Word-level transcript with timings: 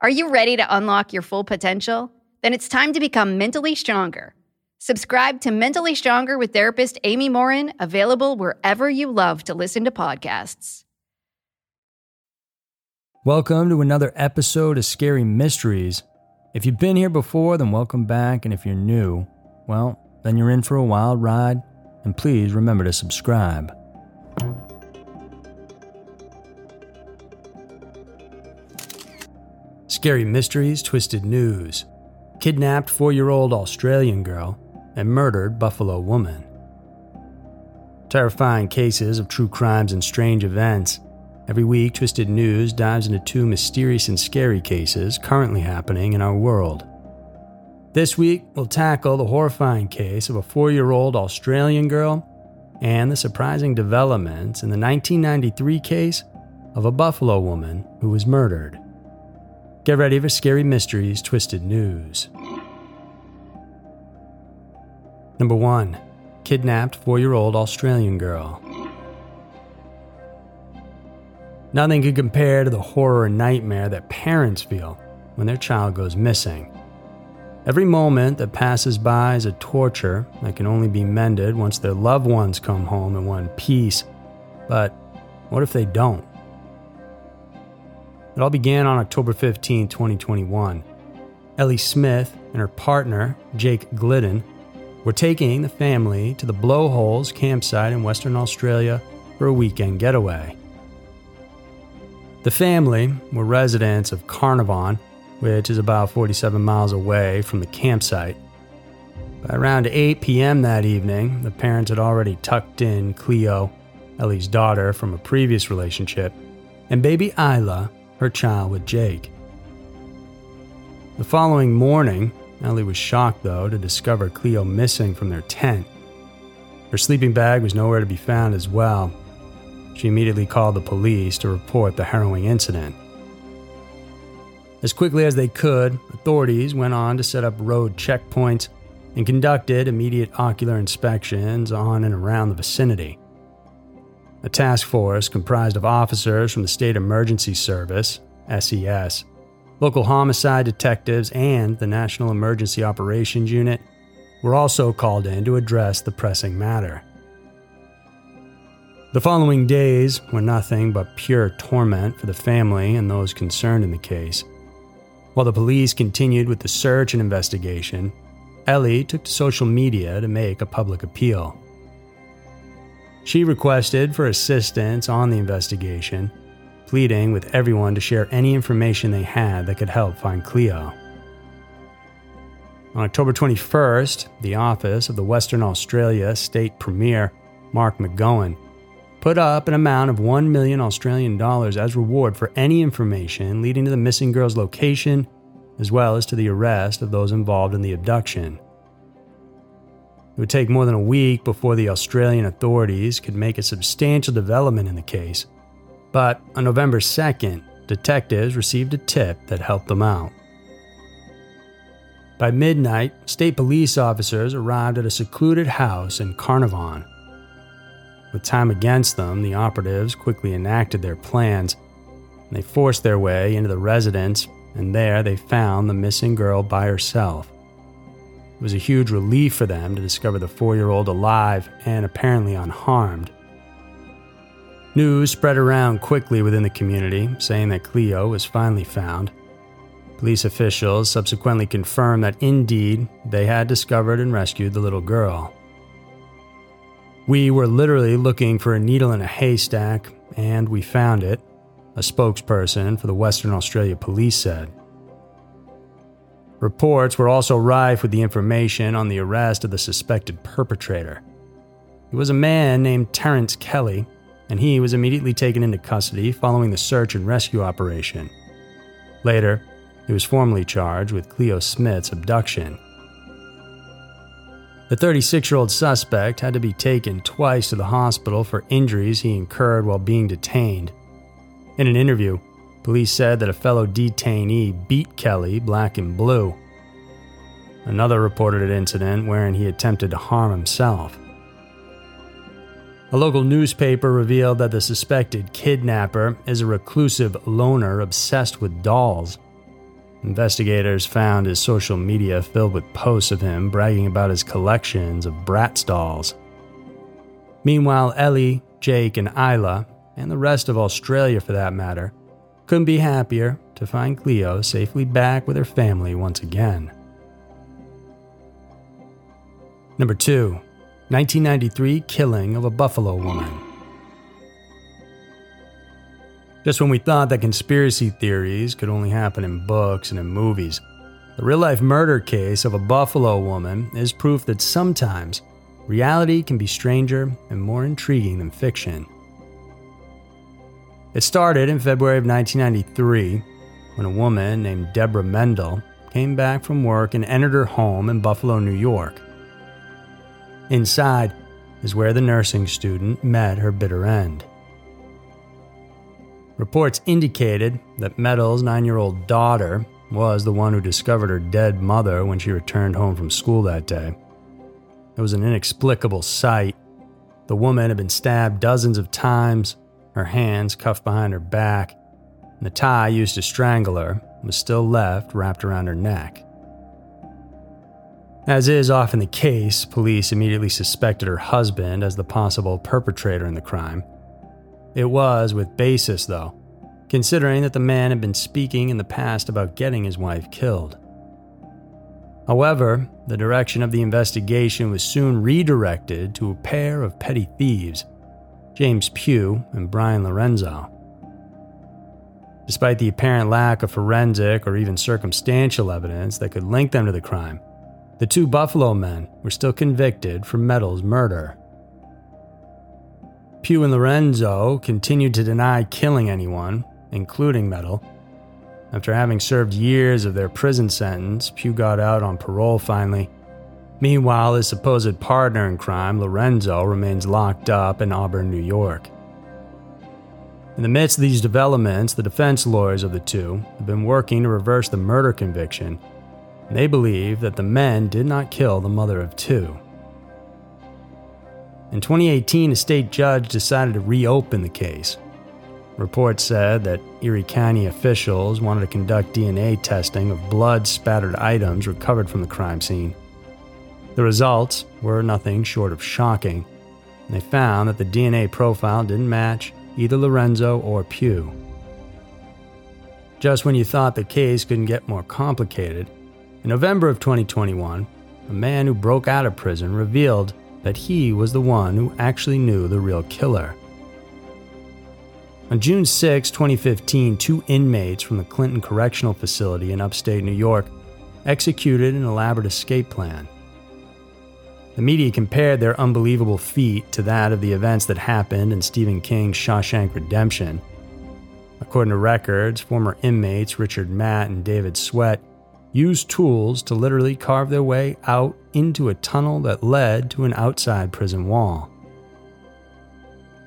Are 0.00 0.10
you 0.10 0.28
ready 0.28 0.56
to 0.56 0.76
unlock 0.76 1.12
your 1.12 1.22
full 1.22 1.44
potential? 1.44 2.10
Then 2.42 2.52
it's 2.52 2.68
time 2.68 2.92
to 2.92 3.00
become 3.00 3.38
mentally 3.38 3.74
stronger. 3.74 4.34
Subscribe 4.78 5.40
to 5.42 5.50
Mentally 5.50 5.94
Stronger 5.94 6.36
with 6.36 6.52
therapist 6.52 6.98
Amy 7.04 7.28
Morin, 7.28 7.72
available 7.78 8.36
wherever 8.36 8.90
you 8.90 9.10
love 9.10 9.44
to 9.44 9.54
listen 9.54 9.84
to 9.84 9.90
podcasts. 9.90 10.84
Welcome 13.24 13.70
to 13.70 13.80
another 13.80 14.12
episode 14.16 14.76
of 14.76 14.84
Scary 14.84 15.24
Mysteries. 15.24 16.02
If 16.54 16.66
you've 16.66 16.78
been 16.78 16.96
here 16.96 17.08
before, 17.08 17.56
then 17.56 17.70
welcome 17.70 18.04
back, 18.04 18.44
and 18.44 18.52
if 18.52 18.66
you're 18.66 18.74
new, 18.74 19.26
well, 19.68 19.98
then 20.24 20.36
you're 20.36 20.50
in 20.50 20.62
for 20.62 20.76
a 20.76 20.84
wild 20.84 21.22
ride, 21.22 21.62
and 22.04 22.16
please 22.16 22.52
remember 22.52 22.84
to 22.84 22.92
subscribe. 22.92 23.72
Scary 30.04 30.26
Mysteries 30.26 30.82
Twisted 30.82 31.24
News 31.24 31.86
Kidnapped 32.38 32.90
four 32.90 33.10
year 33.10 33.30
old 33.30 33.54
Australian 33.54 34.22
girl 34.22 34.58
and 34.96 35.08
murdered 35.08 35.58
Buffalo 35.58 35.98
woman. 35.98 36.44
Terrifying 38.10 38.68
cases 38.68 39.18
of 39.18 39.28
true 39.28 39.48
crimes 39.48 39.94
and 39.94 40.04
strange 40.04 40.44
events. 40.44 41.00
Every 41.48 41.64
week, 41.64 41.94
Twisted 41.94 42.28
News 42.28 42.74
dives 42.74 43.06
into 43.06 43.18
two 43.20 43.46
mysterious 43.46 44.08
and 44.08 44.20
scary 44.20 44.60
cases 44.60 45.16
currently 45.16 45.62
happening 45.62 46.12
in 46.12 46.20
our 46.20 46.36
world. 46.36 46.84
This 47.94 48.18
week, 48.18 48.44
we'll 48.54 48.66
tackle 48.66 49.16
the 49.16 49.24
horrifying 49.24 49.88
case 49.88 50.28
of 50.28 50.36
a 50.36 50.42
four 50.42 50.70
year 50.70 50.90
old 50.90 51.16
Australian 51.16 51.88
girl 51.88 52.28
and 52.82 53.10
the 53.10 53.16
surprising 53.16 53.74
developments 53.74 54.62
in 54.62 54.68
the 54.68 54.76
1993 54.76 55.80
case 55.80 56.24
of 56.74 56.84
a 56.84 56.92
Buffalo 56.92 57.40
woman 57.40 57.88
who 58.02 58.10
was 58.10 58.26
murdered. 58.26 58.78
Get 59.84 59.98
ready 59.98 60.18
for 60.18 60.30
Scary 60.30 60.64
Mysteries 60.64 61.20
Twisted 61.20 61.62
News. 61.62 62.30
Number 65.38 65.54
1 65.54 65.98
Kidnapped 66.42 66.96
four 66.96 67.18
year 67.18 67.34
old 67.34 67.54
Australian 67.54 68.16
girl. 68.16 68.62
Nothing 71.74 72.00
could 72.00 72.16
compare 72.16 72.64
to 72.64 72.70
the 72.70 72.80
horror 72.80 73.26
and 73.26 73.36
nightmare 73.36 73.90
that 73.90 74.08
parents 74.08 74.62
feel 74.62 74.98
when 75.34 75.46
their 75.46 75.58
child 75.58 75.92
goes 75.92 76.16
missing. 76.16 76.72
Every 77.66 77.84
moment 77.84 78.38
that 78.38 78.54
passes 78.54 78.96
by 78.96 79.36
is 79.36 79.44
a 79.44 79.52
torture 79.52 80.26
that 80.40 80.56
can 80.56 80.66
only 80.66 80.88
be 80.88 81.04
mended 81.04 81.56
once 81.56 81.78
their 81.78 81.92
loved 81.92 82.26
ones 82.26 82.58
come 82.58 82.86
home 82.86 83.16
in 83.16 83.26
one 83.26 83.48
piece. 83.50 84.04
But 84.66 84.92
what 85.50 85.62
if 85.62 85.74
they 85.74 85.84
don't? 85.84 86.24
It 88.36 88.42
all 88.42 88.50
began 88.50 88.86
on 88.86 88.98
October 88.98 89.32
15, 89.32 89.88
2021. 89.88 90.82
Ellie 91.56 91.76
Smith 91.76 92.36
and 92.52 92.56
her 92.56 92.68
partner, 92.68 93.36
Jake 93.54 93.88
Gliddon, 93.92 94.42
were 95.04 95.12
taking 95.12 95.62
the 95.62 95.68
family 95.68 96.34
to 96.34 96.46
the 96.46 96.52
Blowholes 96.52 97.30
campsite 97.30 97.92
in 97.92 98.02
Western 98.02 98.34
Australia 98.34 99.00
for 99.38 99.46
a 99.46 99.52
weekend 99.52 100.00
getaway. 100.00 100.56
The 102.42 102.50
family 102.50 103.14
were 103.32 103.44
residents 103.44 104.10
of 104.10 104.26
Carnarvon, 104.26 104.98
which 105.38 105.70
is 105.70 105.78
about 105.78 106.10
47 106.10 106.60
miles 106.60 106.92
away 106.92 107.42
from 107.42 107.60
the 107.60 107.66
campsite. 107.66 108.36
By 109.46 109.54
around 109.54 109.86
8 109.86 110.20
p.m. 110.20 110.62
that 110.62 110.84
evening, 110.84 111.42
the 111.42 111.50
parents 111.50 111.90
had 111.90 111.98
already 111.98 112.36
tucked 112.42 112.82
in 112.82 113.14
Cleo, 113.14 113.70
Ellie's 114.18 114.48
daughter 114.48 114.92
from 114.92 115.14
a 115.14 115.18
previous 115.18 115.70
relationship, 115.70 116.32
and 116.90 117.02
baby 117.02 117.32
Isla, 117.38 117.90
her 118.24 118.30
child 118.30 118.70
with 118.70 118.86
Jake. 118.86 119.30
The 121.18 121.24
following 121.24 121.72
morning, 121.74 122.32
Ellie 122.62 122.82
was 122.82 122.96
shocked, 122.96 123.42
though, 123.42 123.68
to 123.68 123.76
discover 123.76 124.30
Cleo 124.30 124.64
missing 124.64 125.14
from 125.14 125.28
their 125.28 125.42
tent. 125.42 125.86
Her 126.90 126.96
sleeping 126.96 127.34
bag 127.34 127.62
was 127.62 127.74
nowhere 127.74 128.00
to 128.00 128.06
be 128.06 128.16
found 128.16 128.54
as 128.54 128.66
well. 128.66 129.12
She 129.94 130.08
immediately 130.08 130.46
called 130.46 130.74
the 130.74 130.80
police 130.80 131.36
to 131.38 131.48
report 131.48 131.96
the 131.96 132.04
harrowing 132.04 132.46
incident. 132.46 132.96
As 134.82 134.94
quickly 134.94 135.26
as 135.26 135.34
they 135.34 135.48
could, 135.48 135.98
authorities 136.14 136.74
went 136.74 136.94
on 136.94 137.18
to 137.18 137.22
set 137.22 137.44
up 137.44 137.54
road 137.58 137.96
checkpoints 137.98 138.68
and 139.16 139.26
conducted 139.26 139.86
immediate 139.86 140.30
ocular 140.40 140.78
inspections 140.78 141.72
on 141.72 142.04
and 142.04 142.14
around 142.14 142.48
the 142.48 142.54
vicinity. 142.54 143.18
A 144.44 144.48
task 144.50 144.86
force 144.86 145.30
comprised 145.30 145.74
of 145.74 145.86
officers 145.86 146.52
from 146.52 146.60
the 146.60 146.68
State 146.68 146.96
Emergency 146.96 147.54
Service, 147.54 148.20
SES, 148.60 149.24
local 149.80 150.04
homicide 150.04 150.66
detectives, 150.66 151.30
and 151.30 151.78
the 151.78 151.86
National 151.86 152.30
Emergency 152.30 152.84
Operations 152.84 153.50
Unit 153.50 153.80
were 154.42 154.54
also 154.54 154.92
called 154.92 155.26
in 155.26 155.46
to 155.46 155.56
address 155.56 156.02
the 156.02 156.12
pressing 156.12 156.58
matter. 156.58 157.02
The 159.14 159.20
following 159.22 159.66
days 159.66 160.20
were 160.30 160.42
nothing 160.42 160.92
but 160.92 161.16
pure 161.16 161.48
torment 161.56 162.20
for 162.20 162.26
the 162.26 162.34
family 162.34 162.96
and 162.96 163.10
those 163.10 163.32
concerned 163.32 163.82
in 163.82 163.92
the 163.92 163.98
case. 163.98 164.44
While 165.32 165.46
the 165.46 165.54
police 165.54 165.94
continued 165.94 166.50
with 166.50 166.60
the 166.60 166.68
search 166.68 167.14
and 167.14 167.20
investigation, 167.22 168.12
Ellie 168.66 169.04
took 169.04 169.24
to 169.24 169.30
social 169.30 169.66
media 169.66 170.20
to 170.20 170.28
make 170.28 170.60
a 170.60 170.66
public 170.66 171.02
appeal. 171.02 171.58
She 173.24 173.42
requested 173.42 174.14
for 174.14 174.26
assistance 174.26 175.08
on 175.08 175.30
the 175.30 175.38
investigation, 175.38 176.30
pleading 176.86 177.32
with 177.32 177.54
everyone 177.54 177.94
to 177.94 178.00
share 178.00 178.28
any 178.30 178.54
information 178.54 179.10
they 179.10 179.22
had 179.22 179.66
that 179.66 179.78
could 179.78 179.88
help 179.88 180.16
find 180.16 180.44
Cleo. 180.44 180.92
On 182.94 183.02
October 183.02 183.32
21st, 183.32 184.28
the 184.42 184.54
office 184.54 185.08
of 185.08 185.16
the 185.16 185.24
Western 185.24 185.62
Australia 185.62 186.36
State 186.36 186.78
Premier, 186.78 187.32
Mark 187.72 187.98
McGowan, 187.98 188.56
put 189.20 189.38
up 189.38 189.68
an 189.68 189.74
amount 189.74 190.10
of 190.10 190.20
1 190.20 190.52
million 190.52 190.80
Australian 190.80 191.38
dollars 191.38 191.78
as 191.78 191.96
reward 191.96 192.36
for 192.36 192.52
any 192.56 192.82
information 192.82 193.62
leading 193.62 193.86
to 193.86 193.90
the 193.90 193.96
missing 193.96 194.32
girl's 194.32 194.56
location, 194.56 195.26
as 195.78 195.90
well 195.90 196.14
as 196.14 196.26
to 196.26 196.36
the 196.36 196.48
arrest 196.48 197.00
of 197.00 197.10
those 197.10 197.32
involved 197.32 197.74
in 197.74 197.80
the 197.80 197.94
abduction. 197.94 198.60
It 200.36 200.40
would 200.40 200.50
take 200.50 200.68
more 200.68 200.84
than 200.84 200.96
a 200.96 201.00
week 201.00 201.44
before 201.44 201.76
the 201.76 201.90
Australian 201.90 202.46
authorities 202.46 203.20
could 203.20 203.36
make 203.36 203.56
a 203.56 203.62
substantial 203.62 204.34
development 204.34 204.88
in 204.88 204.96
the 204.96 205.02
case. 205.02 205.46
But 206.10 206.40
on 206.56 206.64
November 206.64 206.98
2nd, 206.98 207.62
detectives 207.86 208.56
received 208.56 208.94
a 208.94 208.98
tip 208.98 209.46
that 209.46 209.60
helped 209.60 209.86
them 209.86 210.02
out. 210.02 210.32
By 212.36 212.50
midnight, 212.50 213.12
state 213.30 213.56
police 213.56 213.96
officers 213.96 214.54
arrived 214.54 214.98
at 214.98 215.06
a 215.06 215.10
secluded 215.10 215.68
house 215.68 216.18
in 216.18 216.34
Carnarvon. 216.34 217.04
With 218.32 218.42
time 218.42 218.72
against 218.72 219.16
them, 219.16 219.40
the 219.40 219.54
operatives 219.54 220.16
quickly 220.16 220.54
enacted 220.54 221.00
their 221.00 221.14
plans. 221.14 221.76
They 222.50 222.62
forced 222.62 223.04
their 223.04 223.20
way 223.20 223.54
into 223.54 223.68
the 223.68 223.78
residence, 223.78 224.48
and 224.74 224.92
there 224.92 225.22
they 225.22 225.36
found 225.36 225.88
the 225.88 225.94
missing 225.94 226.34
girl 226.34 226.64
by 226.64 226.86
herself. 226.86 227.52
It 228.64 228.72
was 228.72 228.72
a 228.72 228.78
huge 228.78 229.10
relief 229.10 229.54
for 229.54 229.66
them 229.66 229.94
to 229.94 230.00
discover 230.00 230.38
the 230.38 230.48
four 230.48 230.74
year 230.74 230.88
old 230.88 231.08
alive 231.08 231.68
and 231.84 232.02
apparently 232.02 232.54
unharmed. 232.54 233.30
News 234.94 235.30
spread 235.30 235.58
around 235.58 236.00
quickly 236.00 236.40
within 236.40 236.62
the 236.62 236.70
community, 236.70 237.28
saying 237.38 237.68
that 237.68 237.84
Cleo 237.84 238.26
was 238.28 238.46
finally 238.46 238.82
found. 238.82 239.30
Police 240.16 240.46
officials 240.46 241.10
subsequently 241.10 241.66
confirmed 241.66 242.24
that 242.24 242.42
indeed 242.42 243.06
they 243.26 243.44
had 243.44 243.66
discovered 243.66 244.18
and 244.18 244.32
rescued 244.32 244.72
the 244.72 244.80
little 244.80 245.02
girl. 245.02 245.52
We 247.28 247.50
were 247.50 247.66
literally 247.66 248.16
looking 248.16 248.58
for 248.58 248.72
a 248.72 248.80
needle 248.80 249.12
in 249.12 249.20
a 249.20 249.26
haystack, 249.26 250.10
and 250.38 250.70
we 250.70 250.80
found 250.80 251.22
it, 251.22 251.38
a 251.96 252.00
spokesperson 252.00 252.98
for 252.98 253.08
the 253.08 253.14
Western 253.14 253.52
Australia 253.52 253.94
Police 253.94 254.36
said. 254.36 254.72
Reports 256.64 257.18
were 257.18 257.28
also 257.28 257.58
rife 257.58 258.00
with 258.00 258.10
the 258.10 258.22
information 258.22 258.94
on 258.94 259.08
the 259.08 259.18
arrest 259.18 259.64
of 259.64 259.70
the 259.70 259.76
suspected 259.76 260.42
perpetrator. 260.42 261.20
He 262.10 262.16
was 262.16 262.30
a 262.30 262.32
man 262.32 262.82
named 262.82 263.12
Terence 263.12 263.54
Kelly, 263.54 264.06
and 264.48 264.58
he 264.58 264.80
was 264.80 264.94
immediately 264.94 265.34
taken 265.34 265.62
into 265.62 265.76
custody 265.76 266.32
following 266.32 266.70
the 266.70 266.78
search 266.78 267.14
and 267.14 267.26
rescue 267.26 267.62
operation. 267.62 268.30
Later, 269.24 269.62
he 270.06 270.14
was 270.14 270.24
formally 270.24 270.64
charged 270.64 271.12
with 271.12 271.28
Cleo 271.28 271.58
Smith's 271.58 272.12
abduction. 272.12 272.78
The 274.88 274.96
36 274.96 275.50
year 275.50 275.58
old 275.58 275.70
suspect 275.70 276.40
had 276.40 276.54
to 276.54 276.60
be 276.60 276.72
taken 276.72 277.20
twice 277.20 277.68
to 277.68 277.76
the 277.76 277.84
hospital 277.84 278.42
for 278.42 278.64
injuries 278.70 279.20
he 279.20 279.36
incurred 279.36 279.84
while 279.84 279.98
being 279.98 280.28
detained. 280.28 280.92
In 281.76 281.86
an 281.86 281.96
interview, 281.96 282.38
police 282.84 283.10
said 283.10 283.40
that 283.40 283.48
a 283.48 283.54
fellow 283.54 283.86
detainee 283.86 284.86
beat 284.86 285.16
Kelly 285.16 285.58
black 285.58 285.98
and 285.98 286.16
blue. 286.16 286.54
Another 287.86 288.20
reported 288.20 288.62
an 288.62 288.70
incident 288.70 289.26
wherein 289.26 289.54
he 289.54 289.66
attempted 289.66 290.10
to 290.10 290.16
harm 290.16 290.52
himself. 290.52 291.18
A 293.12 293.16
local 293.16 293.42
newspaper 293.42 294.12
revealed 294.12 294.58
that 294.58 294.70
the 294.70 294.80
suspected 294.80 295.52
kidnapper 295.52 296.36
is 296.46 296.60
a 296.60 296.66
reclusive 296.66 297.46
loner 297.46 298.00
obsessed 298.00 298.60
with 298.60 298.82
dolls. 298.82 299.38
Investigators 300.22 301.04
found 301.06 301.46
his 301.46 301.60
social 301.60 301.96
media 301.96 302.42
filled 302.42 302.72
with 302.72 302.92
posts 302.94 303.30
of 303.30 303.40
him 303.40 303.70
bragging 303.70 304.06
about 304.06 304.30
his 304.30 304.42
collections 304.42 305.26
of 305.26 305.34
Bratz 305.44 305.84
dolls. 305.84 306.34
Meanwhile, 307.62 308.14
Ellie, 308.16 308.62
Jake, 308.80 309.16
and 309.16 309.28
Isla, 309.28 309.86
and 310.16 310.30
the 310.30 310.38
rest 310.38 310.68
of 310.68 310.78
Australia 310.78 311.40
for 311.40 311.52
that 311.52 311.72
matter, 311.72 312.12
couldn't 312.66 312.84
be 312.84 312.98
happier 312.98 313.58
to 313.74 313.86
find 313.86 314.16
Cleo 314.16 314.62
safely 314.62 315.04
back 315.04 315.46
with 315.46 315.56
her 315.56 315.64
family 315.64 316.14
once 316.14 316.42
again. 316.42 316.90
Number 319.98 320.14
2. 320.14 320.52
1993 321.10 322.00
killing 322.08 322.56
of 322.56 322.64
a 322.64 322.70
Buffalo 322.70 323.14
woman. 323.14 323.50
Just 326.64 326.80
when 326.80 326.88
we 326.88 326.98
thought 326.98 327.28
that 327.28 327.42
conspiracy 327.42 328.08
theories 328.08 328.74
could 328.74 328.88
only 328.88 329.10
happen 329.10 329.44
in 329.44 329.66
books 329.66 330.10
and 330.10 330.18
in 330.18 330.26
movies, 330.26 330.80
the 331.36 331.44
real 331.44 331.58
life 331.58 331.82
murder 331.82 332.18
case 332.18 332.64
of 332.64 332.72
a 332.72 332.78
Buffalo 332.78 333.38
woman 333.38 333.90
is 333.94 334.12
proof 334.12 334.46
that 334.46 334.62
sometimes 334.62 335.42
reality 335.86 336.42
can 336.42 336.56
be 336.56 336.66
stranger 336.66 337.30
and 337.50 337.60
more 337.60 337.84
intriguing 337.84 338.38
than 338.38 338.50
fiction. 338.50 339.06
It 341.14 341.22
started 341.22 341.68
in 341.68 341.78
February 341.78 342.18
of 342.18 342.26
1993 342.26 343.40
when 343.94 344.04
a 344.04 344.10
woman 344.10 344.64
named 344.64 344.92
Deborah 344.92 345.22
Mendel 345.22 345.80
came 346.10 346.34
back 346.34 346.64
from 346.64 346.82
work 346.82 347.14
and 347.14 347.24
entered 347.24 347.52
her 347.52 347.64
home 347.64 348.08
in 348.08 348.20
Buffalo, 348.20 348.58
New 348.58 348.72
York. 348.72 349.20
Inside 350.70 351.32
is 351.84 351.94
where 351.94 352.12
the 352.12 352.20
nursing 352.20 352.66
student 352.66 353.22
met 353.22 353.58
her 353.58 353.70
bitter 353.70 354.04
end. 354.04 354.44
Reports 356.56 357.00
indicated 357.06 357.78
that 357.98 358.18
Mendel's 358.18 358.64
nine 358.64 358.84
year 358.84 358.96
old 358.96 359.28
daughter 359.28 359.86
was 360.10 360.44
the 360.44 360.52
one 360.52 360.72
who 360.72 360.80
discovered 360.80 361.30
her 361.30 361.38
dead 361.38 361.80
mother 361.80 362.24
when 362.24 362.40
she 362.40 362.50
returned 362.50 362.96
home 362.96 363.14
from 363.14 363.30
school 363.30 363.62
that 363.62 363.86
day. 363.86 364.16
It 365.16 365.20
was 365.20 365.32
an 365.32 365.44
inexplicable 365.44 366.22
sight. 366.22 366.74
The 367.46 367.56
woman 367.56 367.90
had 367.90 367.96
been 367.96 368.08
stabbed 368.08 368.58
dozens 368.58 368.98
of 368.98 369.12
times, 369.12 369.76
her 370.14 370.24
hands 370.24 370.74
cuffed 370.74 371.04
behind 371.04 371.32
her 371.32 371.40
back, 371.40 371.96
and 372.42 372.64
the 372.64 372.70
tie 372.70 373.08
used 373.08 373.34
to 373.34 373.42
strangle 373.42 373.96
her 373.96 374.20
was 374.42 374.56
still 374.56 374.86
left 374.88 375.34
wrapped 375.34 375.64
around 375.64 375.86
her 375.86 375.94
neck. 375.94 376.44
As 378.46 378.68
is 378.68 378.90
often 378.90 379.20
the 379.20 379.26
case, 379.26 379.84
police 379.86 380.30
immediately 380.30 380.68
suspected 380.68 381.28
her 381.28 381.38
husband 381.38 382.04
as 382.04 382.14
the 382.14 382.24
possible 382.24 382.78
perpetrator 382.78 383.46
in 383.46 383.54
the 383.54 383.60
crime. 383.60 384.04
It 384.94 385.06
was 385.06 385.54
with 385.54 385.76
basis, 385.76 386.26
though, 386.26 386.54
considering 387.08 387.62
that 387.62 387.72
the 387.72 387.80
man 387.80 388.10
had 388.10 388.20
been 388.20 388.34
speaking 388.34 388.90
in 388.90 388.98
the 388.98 389.04
past 389.04 389.48
about 389.48 389.76
getting 389.76 390.04
his 390.04 390.18
wife 390.18 390.50
killed. 390.50 390.98
However, 392.46 393.08
the 393.26 393.38
direction 393.38 393.82
of 393.82 393.90
the 393.90 394.02
investigation 394.02 394.90
was 394.90 395.02
soon 395.02 395.42
redirected 395.42 396.34
to 396.34 396.50
a 396.50 396.56
pair 396.56 397.02
of 397.02 397.18
petty 397.18 397.48
thieves, 397.56 398.04
James 398.74 399.08
Pugh 399.10 399.64
and 399.72 399.90
Brian 399.90 400.24
Lorenzo. 400.24 400.90
Despite 402.66 402.98
the 402.98 403.08
apparent 403.08 403.50
lack 403.50 403.82
of 403.82 403.90
forensic 403.90 404.66
or 404.66 404.76
even 404.76 404.96
circumstantial 404.96 405.92
evidence 405.92 406.38
that 406.38 406.50
could 406.50 406.64
link 406.64 406.90
them 406.90 407.06
to 407.06 407.12
the 407.12 407.20
crime, 407.20 407.60
the 408.18 408.26
two 408.26 408.46
Buffalo 408.46 408.94
men 408.94 409.28
were 409.42 409.50
still 409.50 409.72
convicted 409.72 410.44
for 410.44 410.58
Mendel's 410.58 411.02
murder. 411.02 411.56
Pugh 413.62 413.84
and 413.84 413.92
Lorenzo 413.92 414.78
continued 414.78 415.34
to 415.34 415.44
deny 415.44 415.84
killing 415.84 416.28
anyone, 416.28 416.84
including 417.12 417.68
Metal. 417.68 418.02
After 418.92 419.14
having 419.14 419.40
served 419.40 419.72
years 419.72 420.24
of 420.24 420.34
their 420.34 420.48
prison 420.48 420.88
sentence, 420.88 421.50
Pugh 421.54 421.72
got 421.72 422.00
out 422.00 422.22
on 422.22 422.38
parole 422.38 422.78
finally. 422.78 423.30
Meanwhile, 424.00 424.54
his 424.54 424.68
supposed 424.68 425.20
partner 425.20 425.66
in 425.68 425.78
crime, 425.78 426.20
Lorenzo, 426.20 426.82
remains 426.82 427.26
locked 427.26 427.70
up 427.70 428.02
in 428.02 428.12
Auburn, 428.12 428.50
New 428.50 428.60
York. 428.60 429.08
In 430.76 430.82
the 430.82 430.88
midst 430.88 431.18
of 431.18 431.22
these 431.22 431.40
developments, 431.40 432.14
the 432.14 432.22
defense 432.22 432.66
lawyers 432.66 433.04
of 433.04 433.12
the 433.12 433.20
two 433.20 433.64
have 433.78 433.86
been 433.86 434.04
working 434.04 434.42
to 434.42 434.48
reverse 434.48 434.88
the 434.88 434.96
murder 434.96 435.32
conviction 435.32 435.98
they 436.70 436.86
believe 436.86 437.40
that 437.40 437.56
the 437.56 437.62
men 437.62 438.08
did 438.08 438.26
not 438.26 438.50
kill 438.50 438.80
the 438.80 438.88
mother 438.88 439.20
of 439.20 439.36
two. 439.36 439.78
In 441.92 442.00
2018, 442.00 442.72
a 442.72 442.76
state 442.76 443.12
judge 443.12 443.48
decided 443.48 443.94
to 443.94 444.00
reopen 444.00 444.62
the 444.62 444.68
case. 444.68 445.16
Reports 445.96 446.42
said 446.42 446.82
that 446.84 447.00
Erie 447.20 447.44
County 447.44 447.86
officials 447.86 448.60
wanted 448.60 448.80
to 448.80 448.86
conduct 448.88 449.34
DNA 449.34 449.80
testing 449.80 450.30
of 450.32 450.50
blood 450.50 450.88
spattered 450.88 451.36
items 451.36 451.86
recovered 451.86 452.28
from 452.28 452.40
the 452.40 452.48
crime 452.48 452.80
scene. 452.80 453.14
The 454.14 454.22
results 454.22 454.84
were 455.02 455.22
nothing 455.22 455.64
short 455.64 455.92
of 455.92 456.02
shocking. 456.02 456.64
They 457.28 457.40
found 457.40 457.88
that 457.88 457.98
the 457.98 458.04
DNA 458.04 458.50
profile 458.50 459.02
didn't 459.02 459.28
match 459.28 459.72
either 459.96 460.16
Lorenzo 460.16 460.80
or 460.80 461.04
Pugh. 461.04 461.52
Just 463.40 463.64
when 463.64 463.74
you 463.74 463.84
thought 463.84 464.14
the 464.14 464.24
case 464.24 464.64
couldn't 464.64 464.86
get 464.86 465.08
more 465.08 465.22
complicated, 465.22 466.08
in 466.62 466.70
November 466.70 467.08
of 467.08 467.20
2021, 467.20 468.06
a 468.48 468.52
man 468.52 468.86
who 468.86 468.94
broke 468.94 469.28
out 469.28 469.46
of 469.46 469.56
prison 469.56 469.94
revealed 469.94 470.54
that 470.82 470.96
he 470.96 471.32
was 471.32 471.52
the 471.52 471.60
one 471.60 471.96
who 471.96 472.14
actually 472.18 472.58
knew 472.58 472.88
the 472.88 473.00
real 473.00 473.22
killer. 473.24 473.74
On 475.70 475.80
June 475.80 476.04
6, 476.04 476.50
2015, 476.50 477.36
two 477.36 477.64
inmates 477.66 478.22
from 478.22 478.36
the 478.36 478.44
Clinton 478.44 478.80
Correctional 478.80 479.34
Facility 479.34 479.92
in 479.92 480.00
upstate 480.00 480.44
New 480.44 480.52
York 480.52 480.86
executed 481.46 482.14
an 482.14 482.24
elaborate 482.24 482.66
escape 482.66 483.08
plan. 483.10 483.48
The 484.96 485.02
media 485.02 485.32
compared 485.32 485.80
their 485.80 486.00
unbelievable 486.00 486.58
feat 486.58 487.10
to 487.12 487.22
that 487.22 487.50
of 487.50 487.60
the 487.60 487.72
events 487.72 488.06
that 488.06 488.18
happened 488.18 488.72
in 488.72 488.80
Stephen 488.80 489.20
King's 489.20 489.56
Shawshank 489.56 490.14
Redemption. 490.14 490.80
According 491.80 492.10
to 492.10 492.16
records, 492.16 492.80
former 492.80 493.16
inmates 493.22 493.78
Richard 493.78 494.08
Matt 494.08 494.50
and 494.50 494.64
David 494.64 494.96
Sweat 494.96 495.42
used 495.92 496.30
tools 496.30 496.82
to 496.82 496.94
literally 496.94 497.34
carve 497.34 497.70
their 497.70 497.82
way 497.82 498.16
out 498.24 498.56
into 498.72 499.08
a 499.08 499.14
tunnel 499.14 499.60
that 499.60 499.82
led 499.82 500.30
to 500.30 500.44
an 500.44 500.54
outside 500.54 501.12
prison 501.12 501.48
wall. 501.48 501.90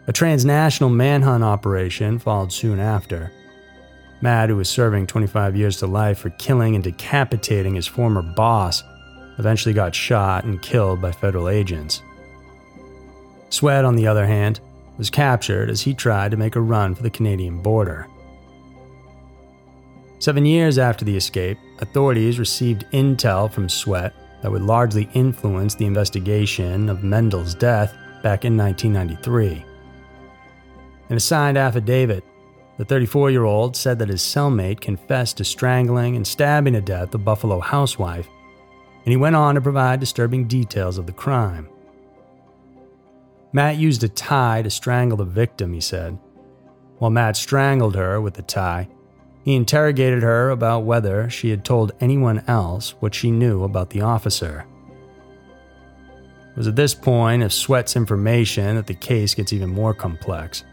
A 0.07 0.13
transnational 0.13 0.89
manhunt 0.89 1.43
operation 1.43 2.19
followed 2.19 2.53
soon 2.53 2.79
after. 2.79 3.31
Matt, 4.21 4.49
who 4.49 4.55
was 4.55 4.69
serving 4.69 5.07
25 5.07 5.55
years 5.57 5.77
to 5.77 5.87
life 5.87 6.19
for 6.19 6.29
killing 6.31 6.75
and 6.75 6.83
decapitating 6.83 7.75
his 7.75 7.85
former 7.87 8.21
boss, 8.21 8.83
eventually 9.37 9.73
got 9.73 9.95
shot 9.95 10.43
and 10.43 10.61
killed 10.61 11.01
by 11.01 11.11
federal 11.11 11.49
agents. 11.49 12.01
Sweat, 13.49 13.85
on 13.85 13.95
the 13.95 14.07
other 14.07 14.25
hand, 14.25 14.59
was 14.97 15.09
captured 15.09 15.69
as 15.69 15.81
he 15.81 15.93
tried 15.93 16.31
to 16.31 16.37
make 16.37 16.55
a 16.55 16.61
run 16.61 16.95
for 16.95 17.03
the 17.03 17.09
Canadian 17.09 17.61
border. 17.61 18.07
Seven 20.19 20.45
years 20.45 20.77
after 20.79 21.05
the 21.05 21.15
escape, 21.15 21.57
authorities 21.79 22.39
received 22.39 22.85
intel 22.91 23.51
from 23.51 23.69
Sweat 23.69 24.13
that 24.41 24.51
would 24.51 24.63
largely 24.63 25.09
influence 25.13 25.75
the 25.75 25.85
investigation 25.85 26.89
of 26.89 27.03
Mendel's 27.03 27.53
death 27.53 27.93
back 28.23 28.43
in 28.43 28.57
1993. 28.57 29.63
In 31.09 31.15
a 31.15 31.19
signed 31.19 31.57
affidavit, 31.57 32.23
the 32.77 32.85
34 32.85 33.31
year 33.31 33.45
old 33.45 33.75
said 33.75 33.99
that 33.99 34.09
his 34.09 34.21
cellmate 34.21 34.81
confessed 34.81 35.37
to 35.37 35.43
strangling 35.43 36.15
and 36.15 36.25
stabbing 36.25 36.73
to 36.73 36.81
death 36.81 37.11
the 37.11 37.17
Buffalo 37.17 37.59
housewife, 37.59 38.27
and 39.07 39.13
he 39.13 39.15
went 39.15 39.37
on 39.37 39.55
to 39.55 39.61
provide 39.61 40.01
disturbing 40.01 40.49
details 40.49 40.97
of 40.97 41.05
the 41.05 41.13
crime. 41.13 41.69
Matt 43.53 43.77
used 43.77 44.03
a 44.03 44.09
tie 44.09 44.61
to 44.61 44.69
strangle 44.69 45.17
the 45.17 45.23
victim, 45.23 45.71
he 45.71 45.79
said. 45.79 46.19
While 46.97 47.11
Matt 47.11 47.37
strangled 47.37 47.95
her 47.95 48.19
with 48.19 48.33
the 48.33 48.41
tie, 48.41 48.89
he 49.45 49.55
interrogated 49.55 50.23
her 50.23 50.49
about 50.49 50.83
whether 50.83 51.29
she 51.29 51.51
had 51.51 51.63
told 51.63 51.93
anyone 52.01 52.43
else 52.49 52.95
what 52.99 53.15
she 53.15 53.31
knew 53.31 53.63
about 53.63 53.91
the 53.91 54.01
officer. 54.01 54.65
It 56.49 56.57
was 56.57 56.67
at 56.67 56.75
this 56.75 56.93
point 56.93 57.43
of 57.43 57.53
Sweat's 57.53 57.95
information 57.95 58.75
that 58.75 58.87
the 58.87 58.93
case 58.93 59.33
gets 59.33 59.53
even 59.53 59.69
more 59.69 59.93
complex. 59.93 60.65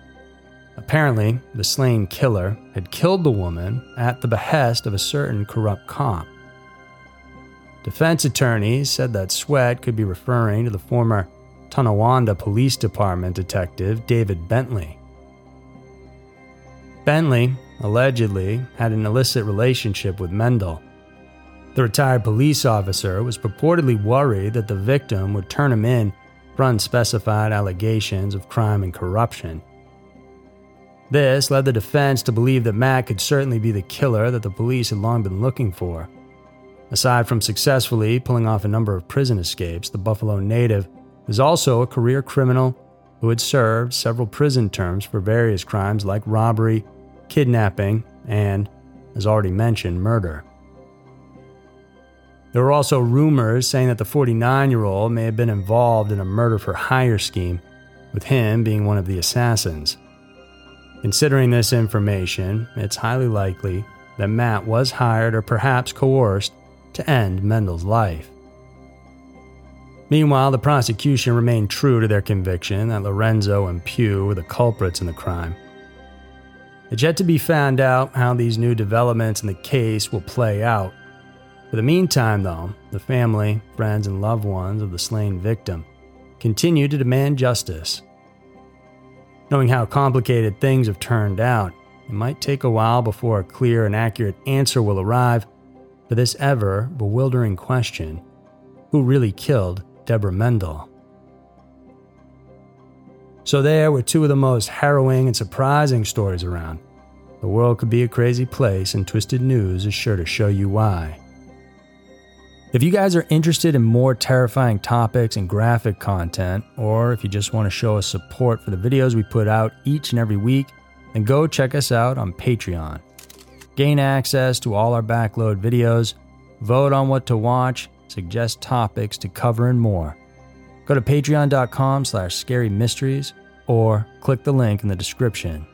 Apparently, 0.76 1.38
the 1.54 1.62
slain 1.62 2.08
killer 2.08 2.58
had 2.74 2.90
killed 2.90 3.22
the 3.22 3.30
woman 3.30 3.94
at 3.96 4.20
the 4.20 4.26
behest 4.26 4.86
of 4.86 4.92
a 4.92 4.98
certain 4.98 5.46
corrupt 5.46 5.86
cop. 5.86 6.26
Defense 7.84 8.24
attorneys 8.24 8.90
said 8.90 9.12
that 9.12 9.30
Sweat 9.30 9.82
could 9.82 9.94
be 9.94 10.04
referring 10.04 10.64
to 10.64 10.70
the 10.70 10.78
former 10.78 11.28
Tonawanda 11.68 12.34
Police 12.34 12.76
Department 12.76 13.36
detective 13.36 14.06
David 14.06 14.48
Bentley. 14.48 14.98
Bentley 17.04 17.54
allegedly 17.80 18.62
had 18.76 18.92
an 18.92 19.04
illicit 19.04 19.44
relationship 19.44 20.18
with 20.18 20.30
Mendel. 20.30 20.82
The 21.74 21.82
retired 21.82 22.24
police 22.24 22.64
officer 22.64 23.22
was 23.22 23.36
purportedly 23.36 24.02
worried 24.02 24.54
that 24.54 24.66
the 24.66 24.76
victim 24.76 25.34
would 25.34 25.50
turn 25.50 25.70
him 25.70 25.84
in 25.84 26.12
for 26.56 26.62
unspecified 26.62 27.52
allegations 27.52 28.34
of 28.34 28.48
crime 28.48 28.82
and 28.82 28.94
corruption. 28.94 29.60
This 31.10 31.50
led 31.50 31.66
the 31.66 31.72
defense 31.72 32.22
to 32.22 32.32
believe 32.32 32.64
that 32.64 32.72
Matt 32.72 33.08
could 33.08 33.20
certainly 33.20 33.58
be 33.58 33.72
the 33.72 33.82
killer 33.82 34.30
that 34.30 34.42
the 34.42 34.50
police 34.50 34.88
had 34.88 35.00
long 35.00 35.22
been 35.22 35.42
looking 35.42 35.70
for. 35.70 36.08
Aside 36.94 37.26
from 37.26 37.40
successfully 37.40 38.20
pulling 38.20 38.46
off 38.46 38.64
a 38.64 38.68
number 38.68 38.94
of 38.94 39.08
prison 39.08 39.40
escapes, 39.40 39.90
the 39.90 39.98
Buffalo 39.98 40.38
native 40.38 40.86
was 41.26 41.40
also 41.40 41.82
a 41.82 41.88
career 41.88 42.22
criminal 42.22 42.78
who 43.20 43.30
had 43.30 43.40
served 43.40 43.92
several 43.92 44.28
prison 44.28 44.70
terms 44.70 45.04
for 45.04 45.18
various 45.18 45.64
crimes 45.64 46.04
like 46.04 46.22
robbery, 46.24 46.84
kidnapping, 47.28 48.04
and, 48.28 48.70
as 49.16 49.26
already 49.26 49.50
mentioned, 49.50 50.04
murder. 50.04 50.44
There 52.52 52.62
were 52.62 52.70
also 52.70 53.00
rumors 53.00 53.66
saying 53.66 53.88
that 53.88 53.98
the 53.98 54.04
49 54.04 54.70
year 54.70 54.84
old 54.84 55.10
may 55.10 55.24
have 55.24 55.34
been 55.34 55.50
involved 55.50 56.12
in 56.12 56.20
a 56.20 56.24
murder 56.24 56.60
for 56.60 56.74
hire 56.74 57.18
scheme, 57.18 57.60
with 58.12 58.22
him 58.22 58.62
being 58.62 58.86
one 58.86 58.98
of 58.98 59.06
the 59.06 59.18
assassins. 59.18 59.96
Considering 61.00 61.50
this 61.50 61.72
information, 61.72 62.68
it's 62.76 62.94
highly 62.94 63.26
likely 63.26 63.84
that 64.16 64.28
Matt 64.28 64.64
was 64.64 64.92
hired 64.92 65.34
or 65.34 65.42
perhaps 65.42 65.92
coerced 65.92 66.52
to 66.94 67.08
end 67.08 67.42
Mendel's 67.42 67.84
life. 67.84 68.30
Meanwhile, 70.10 70.50
the 70.50 70.58
prosecution 70.58 71.34
remained 71.34 71.70
true 71.70 72.00
to 72.00 72.08
their 72.08 72.22
conviction 72.22 72.88
that 72.88 73.02
Lorenzo 73.02 73.66
and 73.66 73.84
Pugh 73.84 74.26
were 74.26 74.34
the 74.34 74.42
culprits 74.42 75.00
in 75.00 75.06
the 75.06 75.12
crime. 75.12 75.56
It's 76.90 77.02
yet 77.02 77.16
to 77.16 77.24
be 77.24 77.38
found 77.38 77.80
out 77.80 78.14
how 78.14 78.34
these 78.34 78.58
new 78.58 78.74
developments 78.74 79.40
in 79.40 79.48
the 79.48 79.54
case 79.54 80.12
will 80.12 80.20
play 80.20 80.62
out. 80.62 80.92
For 81.70 81.76
the 81.76 81.82
meantime, 81.82 82.42
though, 82.42 82.72
the 82.92 83.00
family, 83.00 83.60
friends, 83.76 84.06
and 84.06 84.20
loved 84.20 84.44
ones 84.44 84.82
of 84.82 84.92
the 84.92 84.98
slain 84.98 85.40
victim 85.40 85.84
continue 86.38 86.86
to 86.86 86.98
demand 86.98 87.38
justice. 87.38 88.02
Knowing 89.50 89.68
how 89.68 89.86
complicated 89.86 90.60
things 90.60 90.86
have 90.86 91.00
turned 91.00 91.40
out, 91.40 91.72
it 92.06 92.12
might 92.12 92.40
take 92.40 92.64
a 92.64 92.70
while 92.70 93.02
before 93.02 93.40
a 93.40 93.44
clear 93.44 93.86
and 93.86 93.96
accurate 93.96 94.36
answer 94.46 94.82
will 94.82 95.00
arrive 95.00 95.46
for 96.08 96.14
this 96.14 96.36
ever 96.38 96.90
bewildering 96.96 97.56
question 97.56 98.22
who 98.90 99.02
really 99.02 99.32
killed 99.32 99.82
Deborah 100.06 100.32
Mendel? 100.32 100.88
So, 103.44 103.60
there 103.60 103.92
were 103.92 104.02
two 104.02 104.22
of 104.22 104.30
the 104.30 104.36
most 104.36 104.68
harrowing 104.68 105.26
and 105.26 105.36
surprising 105.36 106.04
stories 106.04 106.44
around. 106.44 106.78
The 107.42 107.48
world 107.48 107.78
could 107.78 107.90
be 107.90 108.02
a 108.02 108.08
crazy 108.08 108.46
place, 108.46 108.94
and 108.94 109.06
Twisted 109.06 109.42
News 109.42 109.84
is 109.84 109.92
sure 109.92 110.16
to 110.16 110.24
show 110.24 110.48
you 110.48 110.68
why. 110.68 111.20
If 112.72 112.82
you 112.82 112.90
guys 112.90 113.14
are 113.14 113.26
interested 113.28 113.74
in 113.74 113.82
more 113.82 114.14
terrifying 114.14 114.80
topics 114.80 115.36
and 115.36 115.48
graphic 115.48 116.00
content, 116.00 116.64
or 116.76 117.12
if 117.12 117.22
you 117.22 117.28
just 117.28 117.52
want 117.52 117.66
to 117.66 117.70
show 117.70 117.96
us 117.98 118.06
support 118.06 118.62
for 118.62 118.70
the 118.70 118.76
videos 118.76 119.14
we 119.14 119.22
put 119.22 119.46
out 119.46 119.72
each 119.84 120.10
and 120.10 120.18
every 120.18 120.36
week, 120.36 120.68
then 121.12 121.22
go 121.22 121.46
check 121.46 121.74
us 121.76 121.92
out 121.92 122.18
on 122.18 122.32
Patreon. 122.32 123.00
Gain 123.76 123.98
access 123.98 124.60
to 124.60 124.74
all 124.74 124.94
our 124.94 125.02
backload 125.02 125.60
videos, 125.60 126.14
vote 126.60 126.92
on 126.92 127.08
what 127.08 127.26
to 127.26 127.36
watch, 127.36 127.88
suggest 128.08 128.60
topics 128.60 129.18
to 129.18 129.28
cover, 129.28 129.68
and 129.68 129.80
more. 129.80 130.16
Go 130.86 130.94
to 130.94 131.00
patreon.com 131.00 132.04
slash 132.04 132.34
scary 132.34 132.68
mysteries 132.68 133.34
or 133.66 134.06
click 134.20 134.44
the 134.44 134.52
link 134.52 134.82
in 134.82 134.88
the 134.88 134.96
description 134.96 135.66